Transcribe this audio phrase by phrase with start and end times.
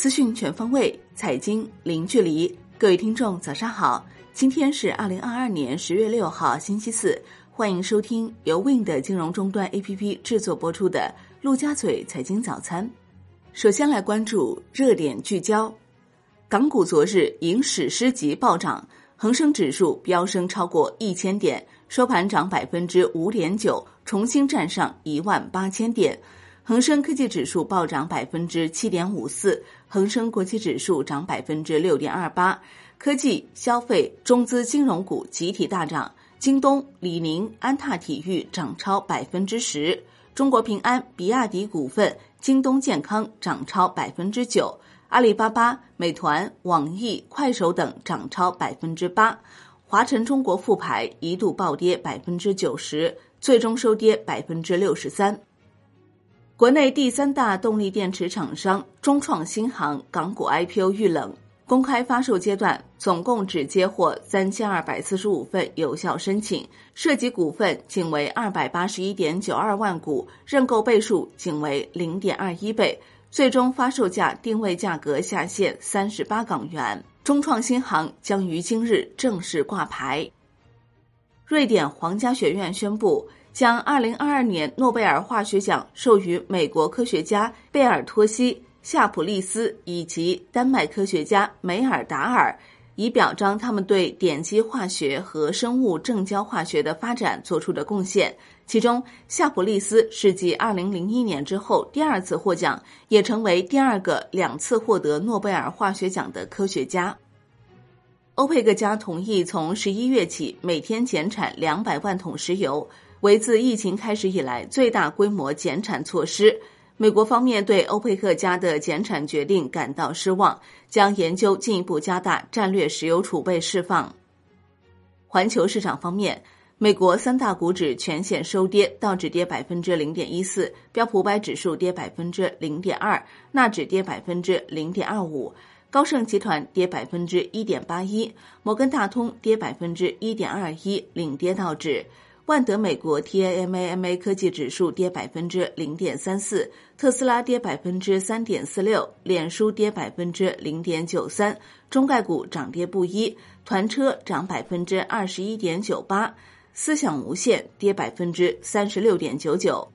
[0.00, 2.58] 资讯全方位，财经零距离。
[2.78, 4.02] 各位听众，早上好！
[4.32, 7.20] 今天是二零二二年十月六号，星期四。
[7.50, 12.82] 欢迎收听由 Win 的金融终端 APP 制作播出的《陆家嘴财经早餐》。
[13.52, 15.70] 首先来关注热点聚焦。
[16.48, 26.18] 港股昨日迎史诗级暴涨，恒生指数飙升超过一千点，收盘涨百分之五点九，重新站上一万八千点。
[26.70, 32.62] 恒生科技指数暴涨百分之七点五四，恒生国际指数涨百分之六点二八，
[32.96, 40.00] 科技、消费、中资金融股集体大涨，京东、李宁、安踏体育涨超百分之十，
[40.32, 44.78] 中国平安、比亚迪股份、京东健康涨超百分之九，
[45.08, 49.36] 阿里巴巴、美团、网易、快手等涨超百分之八，
[49.84, 55.36] 华晨中国复牌一度暴跌百分之九十，最终收跌百分之六十三。
[56.60, 61.34] 国内第三大动力电池厂商中创新航港股 IPO 遇冷，
[61.64, 77.02] 公开发售阶段总共只接获三千二百四十五份有效申请，涉及股份仅为二百八十一点九二万股，认购倍数仅为零点二一倍，最终发售价定位价格下限三十八港元。
[77.24, 80.30] 中创新航将于今日正式挂牌。
[81.46, 83.26] 瑞典皇家学院宣布。
[83.60, 92.58] 将2022年诺贝尔化学奖授予美国科学家贝尔托西、夏普利斯以及丹麦科学家梅尔达尔，
[92.94, 98.34] 以表彰他们对点击化学和生物正交化学的发展做出的贡献。
[98.64, 107.14] 其中，夏普利斯是继2001年之后第二次获奖，也成为第二个两次获得诺贝尔化学奖的科学家。
[108.36, 112.88] 欧佩克家同意从11月起每天减产200万桶石油。
[113.20, 116.58] 为自疫情开始以来最大规模减产措施，
[116.96, 124.14] 美国方面对欧佩克家的减产决定感到失望，将研究进一步加大战略石油储备释放。
[125.28, 126.42] 环球市场方面，
[126.78, 135.52] 美国三大股指全线收跌，道指跌百分之零点一四，标普五百指数跌百分之零点二，纳指跌百分之零点二五，
[135.90, 142.04] 高盛集团跌百分之一点八一，摩根大通跌百分之一点二一，领跌道指。
[142.50, 146.68] 万德美国 TAMAMA 科技指数跌百分之零点三四，
[146.98, 151.56] 特斯拉跌百分之三点四六，脸书跌百分之零点九三，
[151.90, 156.34] 中概股涨跌不一，团车涨百分之二十一点九八，
[156.74, 159.86] 思想无限跌百分之三十六点九九。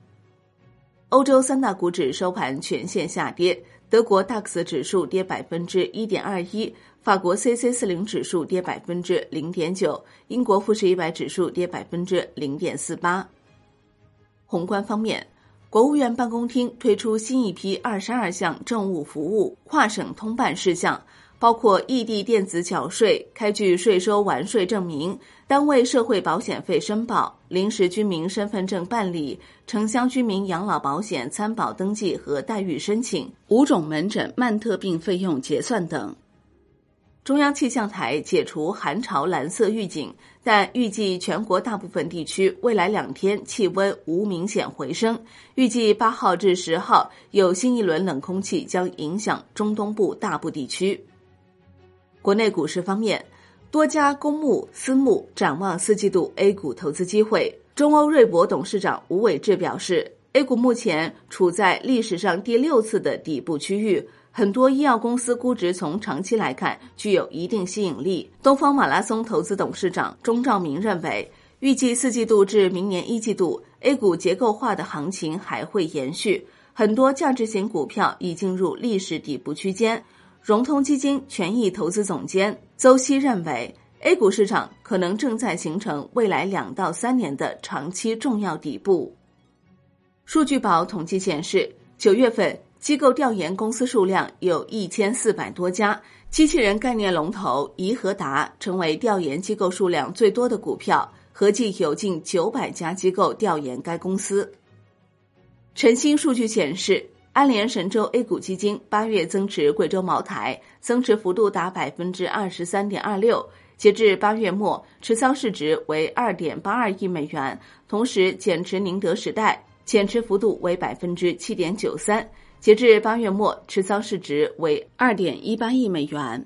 [1.10, 6.74] 欧洲三大股指收盘全线下跌，德国 DAX 指数跌百分之一点二一。
[7.02, 13.28] 法国 C C 四零指数跌百分之零点九，英国富时一百指数跌百分之零点四八。
[14.44, 15.24] 宏观方面，
[15.70, 21.00] 国务院办公厅推出新一批二十二项政务服务跨省通办事项，
[21.38, 36.14] 包括异地电子缴税、开具税收完税证明、单位社会保险费申报、临时居民身份证办理、城乡居民养老保险参保登记和待遇申请、五种门诊慢特病费用结算等。
[37.22, 40.14] 中央气象台解除寒潮蓝色预警，
[40.44, 45.18] 但预计全国大部分地区未来两天气温无明显回升。
[45.56, 51.04] 预计八号至十号有新一轮冷空气将影响中东部大部地区。
[52.26, 53.24] 国内股市方面，
[53.70, 57.56] 多家公募、私募展望四季度 A 股投资机会。
[57.76, 64.04] 中欧瑞博董事长吴伟志表示，A 股目前处在历史上第六次的底部区域。
[64.32, 68.28] 很多医药公司估值从长期来看具有一定吸引力。
[68.42, 80.02] 东方马拉松投资董事长钟兆明认为，预计四季度至明年一季度 A 股结构化的行情还会延续，很多价值型股票已进入历史底部区间。
[80.46, 89.12] 融通基金权益投资总监邹希认为，A 股市场可能正在形成未来两到三年的长期重要底部。
[90.24, 91.68] 数据宝统计显示，
[91.98, 92.56] 九月份。
[92.78, 96.00] 机构调研公司数量有一千四百多家，
[96.30, 104.52] 机器人概念龙头怡和达成为调研机构数量最多的股票，合计有近九百家机构调研该公司。
[105.74, 107.04] 晨星数据显示，
[107.36, 113.46] 安联神州 A 股基金八月增持贵州茅台，增持幅度达百分之二十三点二六，
[113.76, 122.26] 截至八月末，持仓市值为二点八二亿美元，同时减持宁德时代，减持幅度为百分之七点九三。
[122.58, 126.42] 截至八月末，持仓市值为二点一八亿美元。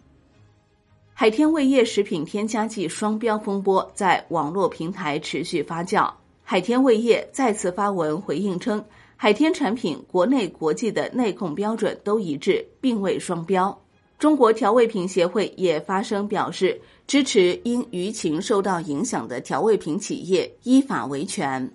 [1.14, 6.12] 海天味业食品添加剂双标风波在网络平台持续发酵。
[6.42, 8.84] 海天味业再次发文回应称，
[9.22, 13.78] 海天产品国内国际的内控标准都一致，并未双标。
[14.18, 21.70] 中国调味品协会也发声表示，支持因舆情受到影响的调味品企业依法维权。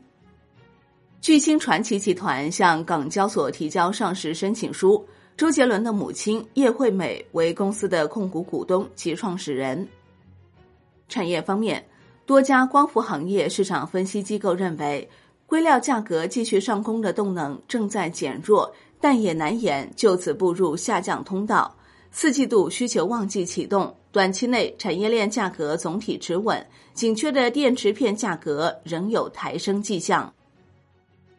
[1.22, 5.06] 巨星传奇集团向港交所提交上市申请书，
[5.38, 9.88] 周杰伦的母亲叶惠美为公司的控股股东及创始人。
[11.08, 11.86] 产业方面，
[12.26, 15.08] 多家光伏行业市场分析机构认为。
[15.48, 21.76] 硅料价格继续上攻的动能正在减弱，但也难言就此步入下降通道。
[22.12, 30.34] 四季度需求旺季启动，短期内产业链价格总体持稳，紧缺的电池片价格仍有抬升迹象。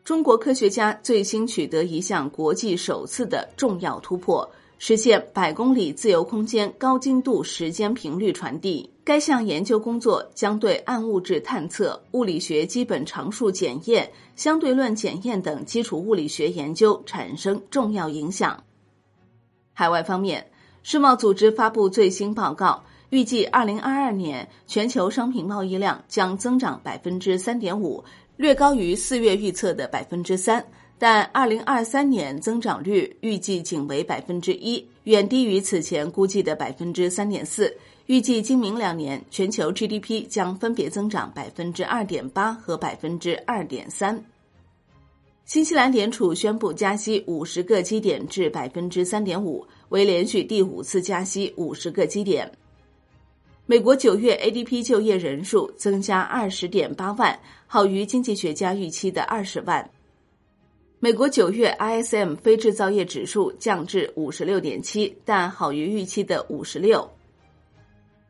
[0.04, 4.48] 中国科学家最新取得一项国际首次的重要突破。
[4.78, 8.88] 实现百公里自由空间高精度时间频率传递。
[9.04, 18.60] 该项研究工作将对暗物质探测、物理学基本常数检验、相对论检验等基础物理学研究产生重要影响。
[19.72, 20.44] 海外方面，
[20.82, 28.02] 世贸组织发布最新报告，预计二零二二年全球商品贸易量将增长百分之三点五，
[28.36, 30.66] 略高于四月预测的百分之三。
[30.98, 37.76] 但二零二三年增长率预计仅为百分之一，远低于此前估计的百分之三点四。
[38.06, 44.24] 预计今明两年全球 GDP 将分别增长百分之二点八和百分之二点三。
[45.44, 52.50] 新西兰联储宣布加息五十个基点至百分之三点五，为连续第五次加息五十个基点。
[53.66, 59.90] 美国九月 ADP 就业人数增加二十点八万，好于经济学家预期的二十万。
[60.98, 67.06] 美国九月 ISM 非制造业指数降至五十六点七，但好于预期的五十六。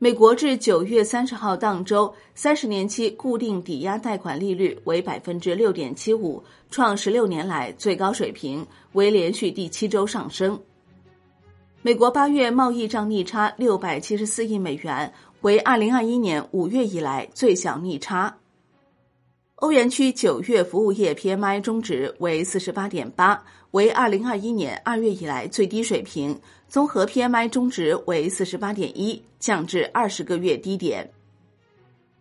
[0.00, 10.60] 美国至九月三十号当周三十年期固定抵押贷款利率为百分之六点七五，创十六年来最高水平，为连续第七周上升。
[11.82, 18.36] 美国八月贸易账逆差六百七十四亿美元，为二零二一年五月以来最小逆差。
[19.56, 26.38] 欧元区九月服务业 PMI 中值为四十八点八，为二零二一年二月以来最低水平。
[26.68, 31.10] 综合 PMI 中值为四十八点一，降至二十个月低点。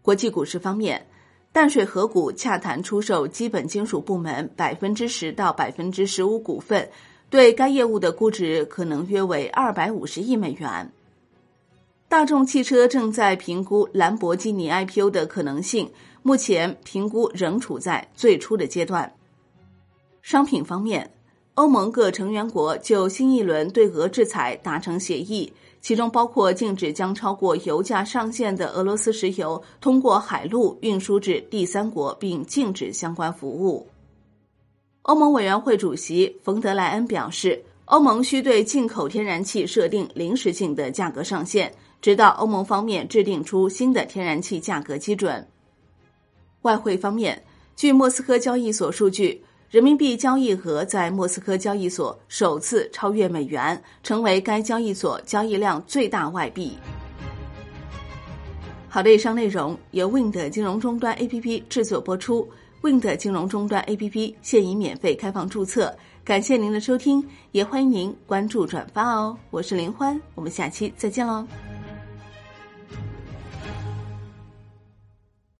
[0.01, 1.05] 国际股市方面，
[1.51, 6.89] 淡水河谷洽谈出售基本金属部门百分之十到百分之十五股份，
[7.29, 10.89] 对该业务的估值可能约为二百五十亿美元。
[12.07, 15.91] 大众汽车正在评估兰博基尼 IPO 的可能性。
[16.27, 19.13] 目前评估仍处在最初的阶段。
[20.23, 21.13] 商品方面，
[21.53, 33.87] 欧盟各成员国就新一轮对俄制裁达成协议，其中包括禁止将超过油价上限的俄罗斯石油通过海路运输至第三国，并禁止相关服务。
[35.03, 41.71] 欧盟委员会主席冯德莱恩表示，欧盟需对进口天然气设定临时性的价格上限，
[42.01, 45.47] 直到欧盟方面制定出新的天然气价格基准。
[46.65, 47.39] 外汇方面，
[47.75, 49.39] 据莫斯科交易所数据，
[49.69, 56.75] 人民币交易额在莫斯科交易所首次超越美元，成为该交易所交易量最大外币。
[58.89, 62.49] 好的，以上内容由 Wind 金融终端 APP 制作播出。
[62.81, 69.37] Wind 金融终端 APP 现已免费开放注册，感谢您的收听，也欢迎您关注转发哦。
[69.51, 71.45] 我是林欢，我们下期再见喽。